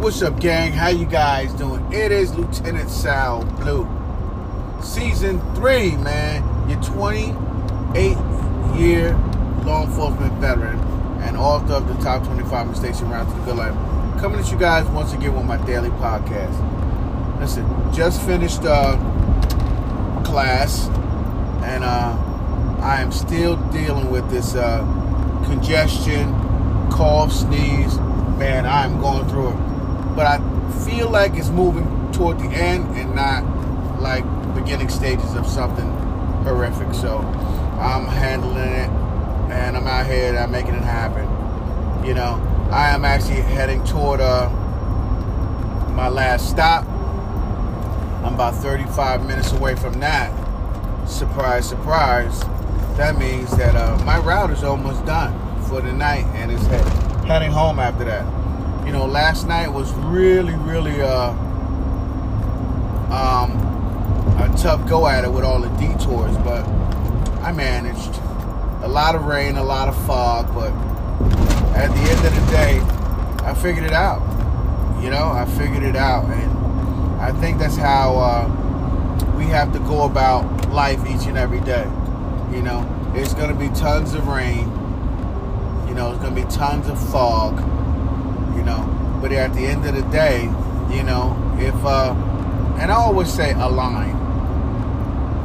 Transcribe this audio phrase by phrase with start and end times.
[0.00, 0.72] What's up, gang?
[0.72, 1.92] How you guys doing?
[1.92, 3.86] It is Lieutenant Sal Blue.
[4.82, 6.70] Season 3, man.
[6.70, 8.16] Your 28
[8.80, 9.12] year
[9.66, 10.78] law enforcement veteran
[11.20, 13.74] and author of the top 25 mistakes around to the good life.
[14.18, 17.38] Coming at you guys once again with my daily podcast.
[17.38, 18.96] Listen, just finished uh,
[20.24, 20.86] class
[21.62, 22.16] and uh,
[22.80, 24.80] I am still dealing with this uh,
[25.44, 26.32] congestion,
[26.90, 27.98] cough, sneeze.
[28.38, 29.69] Man, I'm going through it
[30.20, 33.42] but I feel like it's moving toward the end and not
[34.02, 34.22] like
[34.54, 35.90] beginning stages of something
[36.44, 36.92] horrific.
[36.92, 37.20] So
[37.80, 38.90] I'm handling it
[39.50, 41.24] and I'm out here I'm making it happen.
[42.06, 42.34] You know,
[42.70, 44.50] I am actually heading toward uh,
[45.94, 46.86] my last stop.
[48.22, 50.28] I'm about 35 minutes away from that.
[51.08, 52.40] Surprise, surprise.
[52.98, 56.66] That means that uh, my route is almost done for the night and it's
[57.24, 58.39] heading home after that
[58.84, 61.30] you know, last night was really, really uh,
[63.10, 63.52] um,
[64.38, 66.66] a tough go at it with all the detours, but
[67.42, 68.20] I managed.
[68.82, 70.72] A lot of rain, a lot of fog, but
[71.76, 72.80] at the end of the day,
[73.46, 74.20] I figured it out.
[75.02, 79.78] You know, I figured it out, and I think that's how uh, we have to
[79.80, 81.84] go about life each and every day.
[82.50, 84.70] You know, it's to be tons of rain.
[85.86, 87.58] You know, it's to be tons of fog
[88.56, 89.18] you know.
[89.20, 90.44] But at the end of the day,
[90.90, 92.14] you know, if uh,
[92.78, 94.16] and I always say align,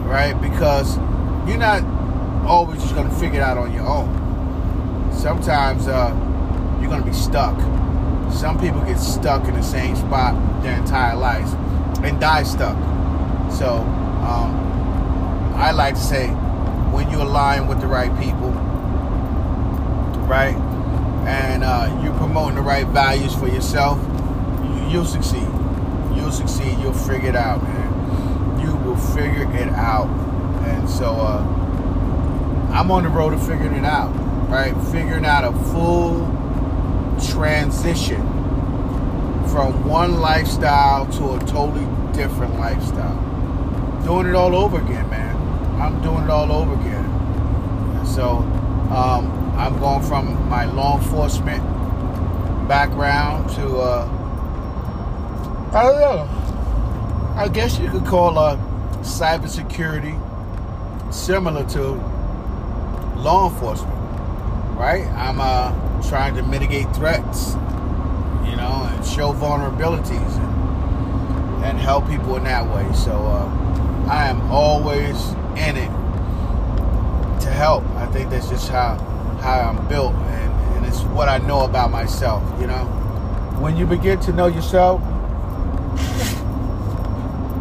[0.05, 0.33] right?
[0.41, 0.97] Because
[1.47, 1.83] you're not
[2.45, 5.11] always just gonna figure it out on your own.
[5.13, 6.13] Sometimes uh,
[6.79, 7.59] you're gonna be stuck.
[8.31, 11.53] Some people get stuck in the same spot their entire lives
[12.03, 12.77] and die stuck.
[13.51, 13.77] So
[14.25, 16.27] um, I like to say,
[16.91, 18.51] when you align with the right people,
[20.27, 20.55] right?
[21.75, 23.99] Uh, you're promoting the right values for yourself,
[24.89, 25.47] you'll succeed.
[26.15, 26.79] You'll succeed.
[26.79, 28.61] You'll figure it out, man.
[28.61, 30.07] You will figure it out.
[30.65, 31.41] And so uh,
[32.71, 34.09] I'm on the road to figuring it out,
[34.49, 34.73] right?
[34.91, 36.25] Figuring out a full
[37.29, 38.21] transition
[39.49, 43.21] from one lifestyle to a totally different lifestyle.
[44.05, 45.35] Doing it all over again, man.
[45.81, 48.05] I'm doing it all over again.
[48.05, 48.37] So,
[48.95, 51.63] um, I'm going from my law enforcement
[52.67, 54.09] background to, uh,
[55.73, 57.33] I don't know.
[57.35, 58.57] I guess you could call uh,
[59.01, 60.15] cybersecurity
[61.13, 61.91] similar to
[63.17, 63.95] law enforcement,
[64.77, 65.05] right?
[65.15, 65.71] I'm uh,
[66.07, 67.53] trying to mitigate threats,
[68.45, 72.91] you know, and show vulnerabilities and, and help people in that way.
[72.93, 75.91] So uh, I am always in it
[77.41, 77.85] to help.
[77.91, 78.97] I think that's just how
[79.45, 82.41] how I'm built, and, and it's what I know about myself.
[82.59, 82.85] You know,
[83.59, 84.99] when you begin to know yourself,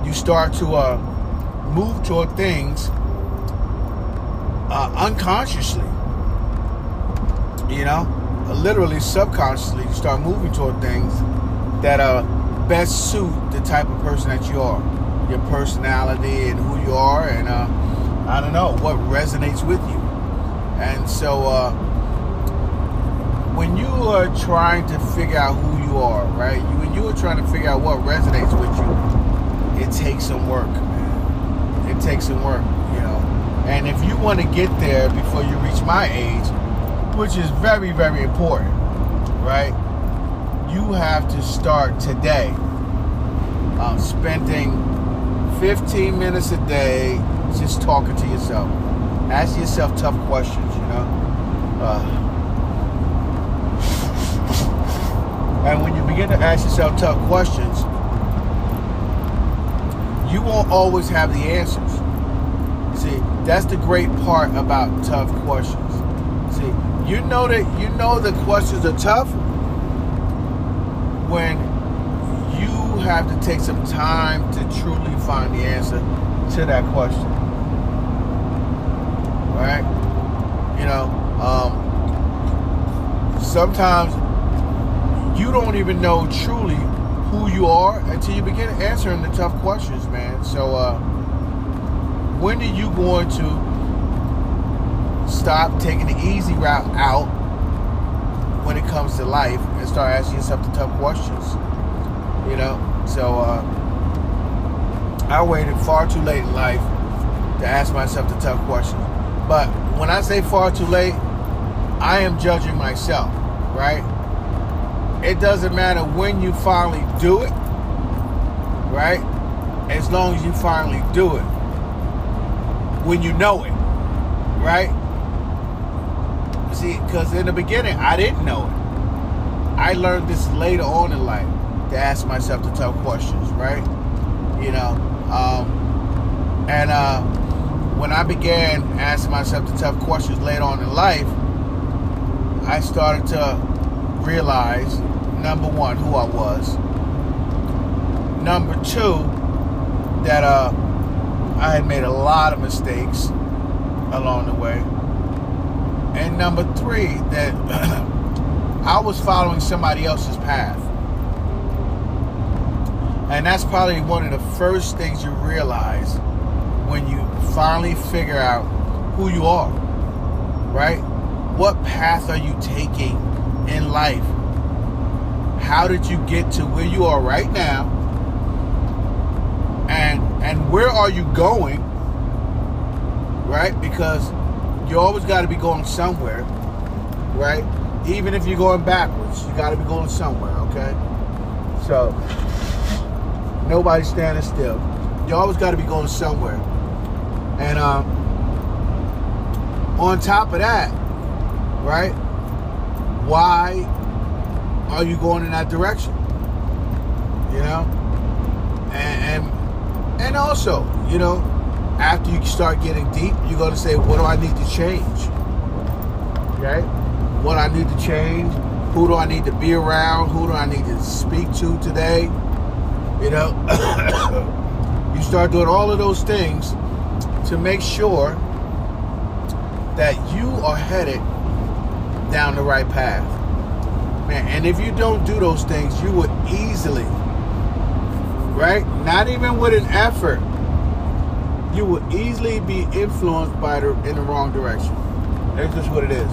[0.03, 0.97] you start to uh,
[1.75, 2.89] move toward things
[4.71, 5.84] uh, unconsciously.
[7.69, 8.09] You know,
[8.62, 11.12] literally subconsciously, you start moving toward things
[11.83, 12.22] that uh,
[12.66, 14.81] best suit the type of person that you are,
[15.31, 17.69] your personality and who you are, and uh,
[18.27, 20.03] I don't know what resonates with you.
[20.80, 21.70] And so, uh,
[23.54, 26.60] when you are trying to figure out who you are, right?
[26.78, 30.66] When you are trying to figure out what resonates with you, it takes some work,
[30.66, 31.96] man.
[31.96, 32.62] It takes some work,
[32.94, 33.16] you know.
[33.66, 36.46] And if you want to get there before you reach my age,
[37.16, 38.74] which is very, very important,
[39.44, 39.72] right?
[40.72, 42.48] You have to start today
[43.78, 44.72] um, spending
[45.60, 47.18] 15 minutes a day
[47.56, 48.68] just talking to yourself
[49.30, 51.24] Ask yourself tough questions, you know.
[51.80, 52.20] Uh,
[55.66, 57.80] and when you begin to ask yourself tough questions,
[60.30, 61.92] you won't always have the answers.
[63.00, 65.94] See, that's the great part about tough questions.
[66.54, 66.66] See,
[67.10, 69.28] you know that you know the questions are tough
[71.30, 71.56] when
[72.60, 75.98] you have to take some time to truly find the answer
[76.56, 77.34] to that question
[79.54, 79.84] right?
[80.78, 81.04] You know,
[81.41, 81.72] um,
[83.42, 84.12] sometimes
[85.39, 86.77] you don't even know truly
[87.30, 90.45] who you are until you begin answering the tough questions, man.
[90.45, 90.98] So, uh,
[92.41, 97.27] when are you going to stop taking the easy route out
[98.65, 101.54] when it comes to life and start asking yourself the tough questions?
[102.48, 103.62] You know, so uh,
[105.28, 106.80] I waited far too late in life
[107.60, 109.14] to ask myself the tough questions.
[109.48, 109.68] But
[109.98, 111.14] when I say far too late,
[112.00, 113.32] I am judging myself,
[113.74, 114.02] right?
[115.24, 117.50] it doesn't matter when you finally do it,
[118.92, 119.20] right?
[119.91, 121.42] As long as you finally do it.
[123.06, 123.70] When you know it,
[124.62, 124.91] right?
[126.74, 129.80] See, because in the beginning, I didn't know it.
[129.80, 131.48] I learned this later on in life
[131.91, 133.82] to ask myself the tough questions, right?
[134.62, 134.91] You know,
[135.32, 137.22] um, and uh,
[137.98, 141.26] when I began asking myself the tough questions later on in life,
[142.66, 143.58] I started to
[144.22, 144.98] realize
[145.44, 146.76] number one, who I was.
[148.42, 149.14] Number two,
[150.24, 150.72] that uh,
[151.58, 153.26] I had made a lot of mistakes
[154.12, 154.78] along the way.
[156.18, 157.54] And number three, that
[158.84, 160.80] I was following somebody else's path.
[163.30, 166.18] And that's probably one of the first things you realize
[166.89, 167.19] when you
[167.54, 168.63] finally figure out
[169.15, 169.71] who you are,
[170.72, 170.98] right?
[171.57, 173.16] What path are you taking
[173.69, 174.25] in life?
[175.63, 177.89] How did you get to where you are right now?
[179.89, 181.81] And and where are you going?
[183.47, 183.78] Right?
[183.80, 184.30] Because
[184.91, 186.42] you always got to be going somewhere,
[187.34, 187.65] right?
[188.07, 190.92] Even if you're going backwards, you got to be going somewhere, okay?
[191.87, 192.10] So
[193.69, 194.77] nobody's standing still.
[195.27, 196.60] You always got to be going somewhere.
[197.59, 198.04] And um,
[199.98, 200.91] on top of that,
[201.84, 202.12] right?
[203.27, 203.84] Why
[204.91, 206.12] are you going in that direction?
[207.53, 207.86] You know?
[208.92, 211.39] And, and and also, you know,
[211.98, 215.21] after you start getting deep, you're gonna say, what do I need to change?
[216.59, 216.80] Okay?
[217.42, 218.53] What I need to change?
[218.95, 220.30] Who do I need to be around?
[220.30, 222.24] Who do I need to speak to today?
[223.21, 223.54] You know,
[225.16, 226.74] you start doing all of those things
[227.48, 228.34] to make sure
[229.96, 231.20] that you are headed
[232.32, 233.22] down the right path.
[234.28, 237.04] Man, and if you don't do those things, you would easily,
[238.54, 238.84] right?
[239.04, 240.41] Not even with an effort,
[241.76, 244.94] you will easily be influenced by the in the wrong direction.
[245.56, 246.30] That's just what it is.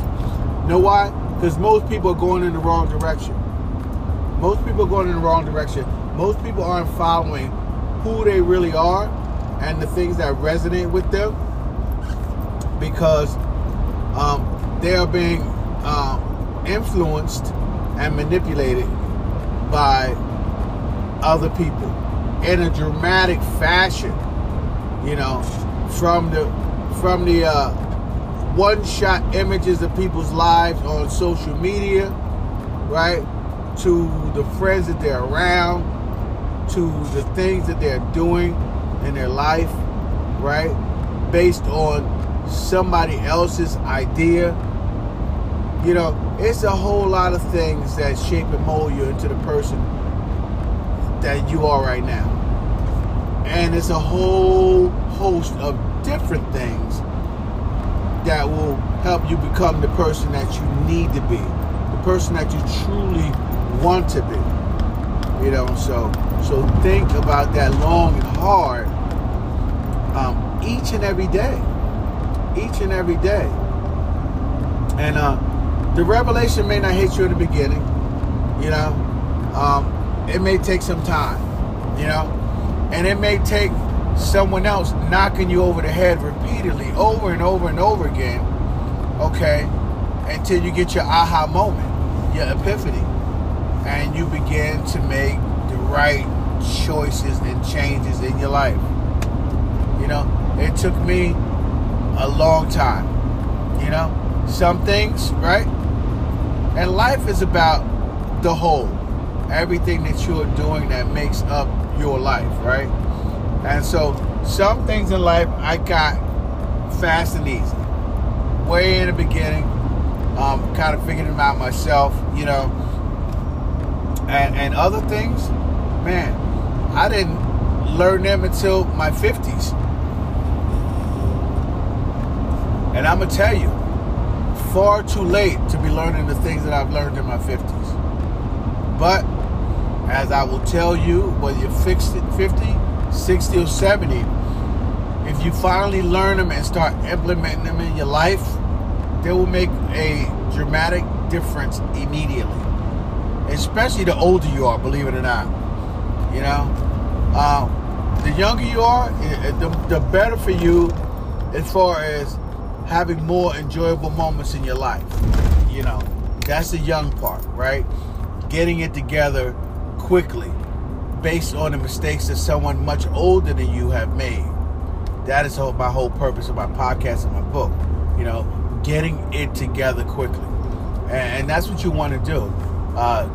[0.64, 1.10] You know why?
[1.36, 3.36] Because most people are going in the wrong direction.
[4.40, 5.86] Most people are going in the wrong direction.
[6.16, 7.52] Most people aren't following
[8.04, 9.08] who they really are
[9.62, 11.34] and the things that resonate with them
[12.80, 13.36] because
[14.18, 15.42] um, they are being
[15.86, 17.46] um, influenced
[17.98, 18.90] and manipulated
[19.72, 20.08] by
[21.22, 21.90] other people
[22.44, 24.12] in a dramatic fashion.
[25.08, 25.42] You know,
[26.00, 26.46] from the
[27.00, 27.72] from the uh,
[28.54, 32.10] one-shot images of people's lives on social media,
[32.90, 33.24] right,
[33.80, 35.84] to the friends that they're around,
[36.70, 38.54] to the things that they're doing
[39.06, 39.72] in their life,
[40.40, 40.72] right,
[41.32, 44.50] based on somebody else's idea.
[45.86, 49.36] You know, it's a whole lot of things that shape and mold you into the
[49.44, 49.80] person
[51.22, 52.30] that you are right now.
[53.46, 57.00] And it's a whole host of different things
[58.26, 62.52] that will help you become the person that you need to be, the person that
[62.54, 63.30] you truly
[63.84, 65.46] want to be.
[65.46, 66.12] You know, so
[66.48, 68.88] so think about that long and hard
[70.16, 71.54] um, each and every day,
[72.58, 73.46] each and every day.
[74.98, 75.36] And uh,
[75.96, 77.82] the revelation may not hit you in the beginning.
[78.62, 78.94] You know,
[79.56, 81.40] um, it may take some time.
[82.00, 83.72] You know, and it may take
[84.18, 88.42] someone else knocking you over the head repeatedly, over and over and over again,
[89.20, 89.68] okay,
[90.26, 92.98] until you get your aha moment, your epiphany,
[93.88, 95.36] and you begin to make
[95.70, 96.26] the right
[96.86, 98.80] choices and changes in your life.
[100.02, 101.30] You know, it took me
[102.18, 103.06] a long time,
[103.82, 104.12] you know,
[104.48, 105.68] some things, right?
[106.76, 108.90] And life is about the whole,
[109.52, 111.68] everything that you're doing that makes up
[112.00, 112.88] your life, right?
[113.66, 114.16] And so
[114.46, 116.16] some things in life I got
[117.00, 117.76] fast and easy.
[118.70, 119.64] Way in the beginning,
[120.38, 122.72] um, kind of figuring them out myself, you know.
[124.28, 125.50] And and other things,
[126.04, 126.34] man,
[126.96, 129.78] I didn't learn them until my 50s.
[132.96, 133.70] And I'm gonna tell you,
[134.74, 139.00] far too late to be learning the things that I've learned in my 50s.
[139.00, 139.26] But
[140.10, 142.20] as I will tell you, whether you're 50,
[143.12, 144.26] 60, or 70,
[145.30, 148.44] if you finally learn them and start implementing them in your life,
[149.24, 152.62] they will make a dramatic difference immediately.
[153.48, 155.46] Especially the older you are, believe it or not.
[156.34, 160.90] You know, uh, the younger you are, the, the better for you
[161.54, 162.38] as far as
[162.92, 165.04] having more enjoyable moments in your life.
[165.72, 166.02] You know,
[166.46, 167.86] that's the young part, right?
[168.52, 169.54] getting it together
[169.98, 170.52] quickly
[171.22, 174.46] based on the mistakes that someone much older than you have made.
[175.26, 177.72] That is my whole purpose of my podcast and my book.
[178.18, 180.44] You know, getting it together quickly.
[181.10, 182.42] And, that's what you want to do.
[182.98, 183.28] Uh,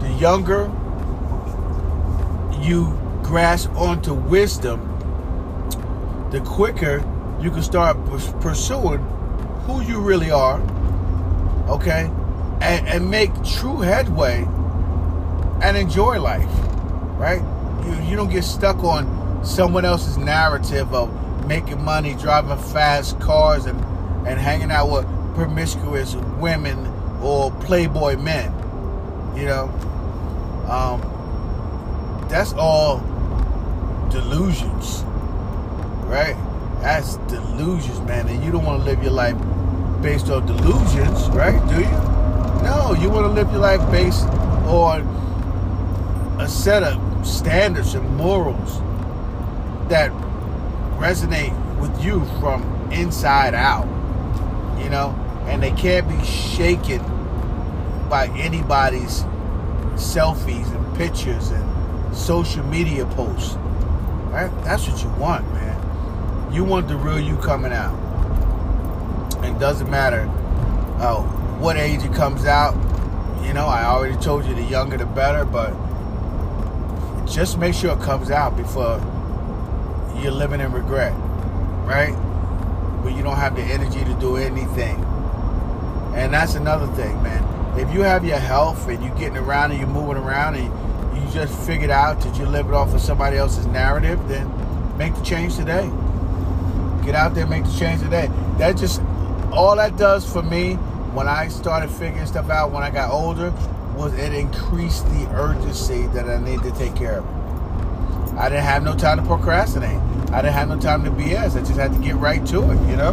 [0.00, 0.70] the younger
[2.60, 4.80] you grasp onto wisdom,
[6.32, 6.98] the quicker
[7.40, 7.96] you can start
[8.40, 9.00] pursuing
[9.66, 10.60] who you really are,
[11.68, 12.10] okay,
[12.60, 14.44] and, and make true headway
[15.62, 16.50] and enjoy life,
[17.18, 17.42] right?
[17.84, 23.64] You, you don't get stuck on someone else's narrative of making money, driving fast cars,
[23.64, 23.78] and,
[24.26, 26.86] and hanging out with promiscuous women
[27.22, 28.52] or playboy men.
[29.34, 29.64] You know,
[30.68, 31.00] um,
[32.28, 32.98] that's all
[34.10, 35.02] delusions,
[36.04, 36.36] right?
[36.80, 38.28] That's delusions, man.
[38.28, 39.36] And you don't want to live your life
[40.02, 41.60] based on delusions, right?
[41.68, 41.90] Do you?
[42.62, 44.26] No, you want to live your life based
[44.66, 45.02] on
[46.40, 48.80] a set of standards and morals
[49.90, 50.10] that
[50.98, 53.86] resonate with you from inside out,
[54.82, 55.14] you know,
[55.46, 57.02] and they can't be shaken
[58.08, 59.22] by anybody's
[59.94, 63.54] selfies and pictures and social media posts.
[64.30, 64.50] Right?
[64.64, 65.69] That's what you want, man.
[66.52, 67.94] You want the real you coming out.
[69.44, 70.22] It doesn't matter
[70.98, 71.22] uh,
[71.60, 72.74] what age it comes out.
[73.44, 75.72] You know, I already told you the younger the better, but
[77.26, 78.98] just make sure it comes out before
[80.20, 81.12] you're living in regret,
[81.84, 82.14] right?
[83.04, 84.96] But you don't have the energy to do anything.
[86.16, 87.78] And that's another thing, man.
[87.78, 90.66] If you have your health and you're getting around and you're moving around and
[91.16, 94.50] you just figured out that you're living off of somebody else's narrative, then
[94.98, 95.88] make the change today.
[97.04, 98.30] Get out there, make the change today.
[98.58, 99.00] That just
[99.52, 100.74] all that does for me
[101.14, 103.52] when I started figuring stuff out when I got older
[103.96, 108.38] was it increased the urgency that I needed to take care of.
[108.38, 109.98] I didn't have no time to procrastinate.
[110.32, 111.56] I didn't have no time to BS.
[111.56, 113.10] I just had to get right to it, you know.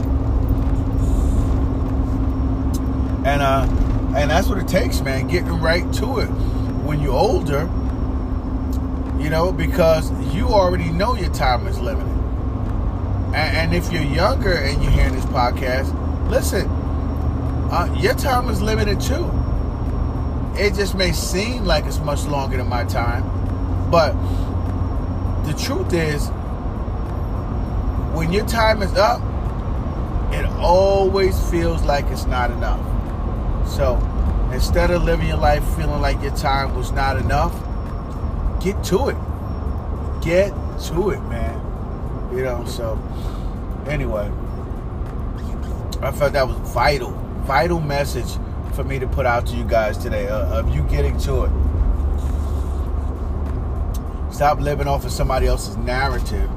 [3.26, 3.68] And uh,
[4.16, 5.28] and that's what it takes, man.
[5.28, 6.28] Getting right to it
[6.86, 7.62] when you're older,
[9.22, 12.17] you know, because you already know your time is limited.
[13.34, 15.92] And, if you're younger and you're hearing this podcast,
[16.30, 16.68] listen,
[17.72, 19.30] uh, your time is limited too.
[20.56, 23.24] It just may seem like it's much longer than my time,
[23.92, 24.14] but
[25.46, 26.28] the truth is,
[28.16, 29.22] when your time is up,
[30.34, 32.82] it always feels like it's not enough.
[33.70, 33.98] So
[34.52, 37.54] instead of living your life feeling like your time was not enough,
[38.62, 39.18] get to it.
[40.22, 40.54] Get
[40.88, 41.57] to it, man.
[42.38, 42.94] You know, so
[43.88, 44.32] anyway,
[46.04, 47.10] I felt that was vital,
[47.48, 48.38] vital message
[48.74, 51.52] for me to put out to you guys today uh, of you getting to it.
[54.32, 56.48] Stop living off of somebody else's narrative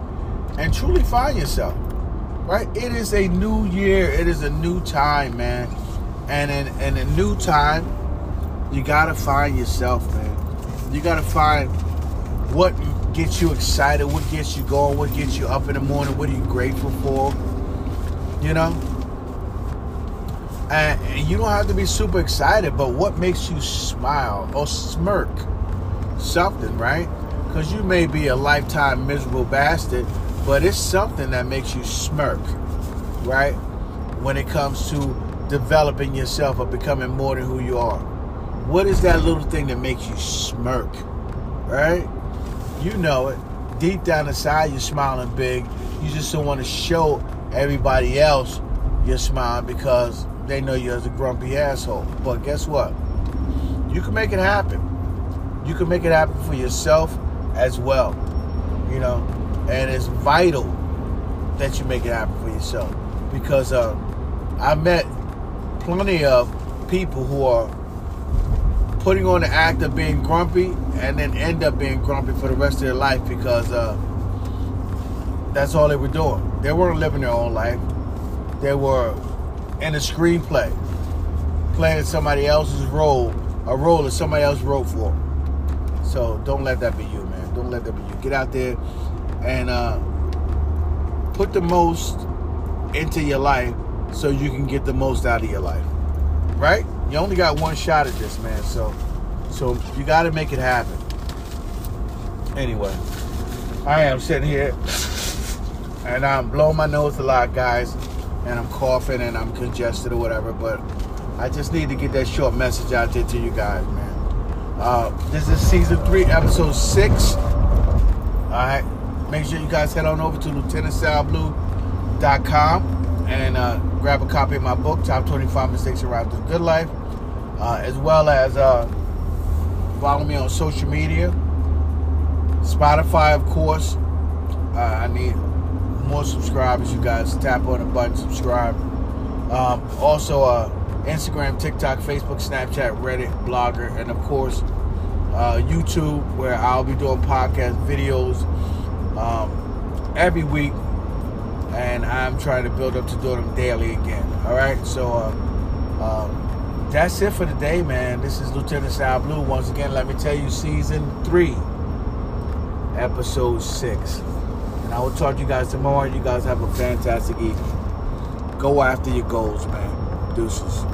[0.58, 1.74] and truly find yourself.
[2.46, 2.68] Right?
[2.76, 4.10] It is a new year.
[4.10, 5.74] It is a new time, man.
[6.28, 7.86] And in, in a new time,
[8.70, 10.92] you gotta find yourself, man.
[10.92, 11.70] You gotta find
[12.52, 12.78] what
[13.14, 16.28] gets you excited, what gets you going, what gets you up in the morning, what
[16.28, 17.34] are you grateful for?
[18.42, 18.72] You know?
[20.70, 25.28] And you don't have to be super excited, but what makes you smile or smirk?
[26.18, 27.08] Something, right?
[27.48, 30.06] Because you may be a lifetime miserable bastard,
[30.46, 32.40] but it's something that makes you smirk,
[33.24, 33.54] right?
[34.22, 34.98] When it comes to
[35.48, 37.98] developing yourself or becoming more than who you are.
[38.68, 40.88] What is that little thing that makes you smirk,
[41.66, 42.08] right?
[42.82, 43.38] You know it.
[43.78, 45.66] Deep down inside, you're smiling big.
[46.02, 47.22] You just don't want to show
[47.52, 48.60] everybody else
[49.06, 52.04] you're smiling because they know you as a grumpy asshole.
[52.24, 52.92] But guess what?
[53.92, 54.80] You can make it happen.
[55.66, 57.16] You can make it happen for yourself
[57.54, 58.14] as well.
[58.90, 59.26] You know,
[59.70, 60.64] and it's vital
[61.58, 62.94] that you make it happen for yourself
[63.32, 63.94] because uh,
[64.58, 65.04] I met
[65.80, 66.48] plenty of
[66.88, 67.68] people who are
[69.00, 70.66] putting on the act of being grumpy
[70.96, 73.96] and then end up being grumpy for the rest of their life because uh,
[75.54, 76.60] that's all they were doing.
[76.60, 77.80] They weren't living their own life.
[78.60, 79.12] They were
[79.80, 80.70] in a screenplay,
[81.74, 83.30] playing somebody else's role,
[83.66, 85.16] a role that somebody else wrote for.
[86.04, 87.54] So don't let that be you, man.
[87.54, 88.14] Don't let that be you.
[88.20, 88.76] Get out there
[89.42, 89.98] and uh,
[91.32, 92.18] put the most
[92.94, 93.74] into your life
[94.12, 95.84] so you can get the most out of your life.
[96.60, 96.84] Right?
[97.10, 98.62] You only got one shot at this, man.
[98.62, 98.94] So,
[99.50, 100.92] so you got to make it happen.
[102.54, 102.94] Anyway,
[103.86, 104.76] I am sitting here
[106.04, 107.94] and I'm blowing my nose a lot, guys,
[108.44, 110.52] and I'm coughing and I'm congested or whatever.
[110.52, 110.82] But
[111.38, 114.10] I just need to get that short message out there to you guys, man.
[114.78, 117.36] Uh, this is season three, episode six.
[117.36, 118.84] All right.
[119.30, 122.99] Make sure you guys head on over to lieutenantsalblue.com
[123.30, 126.88] and uh, grab a copy of my book, Top 25 Mistakes Around the Good Life,
[127.60, 128.86] uh, as well as uh,
[130.00, 131.30] follow me on social media.
[132.62, 133.94] Spotify, of course.
[134.74, 135.36] Uh, I need
[136.06, 136.92] more subscribers.
[136.92, 138.74] You guys tap on the button, subscribe.
[139.52, 140.68] Um, also, uh,
[141.04, 144.62] Instagram, TikTok, Facebook, Snapchat, Reddit, Blogger, and of course,
[145.34, 148.42] uh, YouTube, where I'll be doing podcast videos
[149.16, 150.72] um, every week.
[151.72, 154.24] And I'm trying to build up to doing them daily again.
[154.44, 155.30] All right, so uh,
[156.02, 158.20] um, that's it for today, man.
[158.20, 159.40] This is Lieutenant Sal Blue.
[159.40, 161.54] Once again, let me tell you, season three,
[162.96, 164.18] episode six.
[164.84, 166.12] And I will talk to you guys tomorrow.
[166.12, 168.58] You guys have a fantastic evening.
[168.58, 170.34] Go after your goals, man.
[170.34, 170.84] Deuces.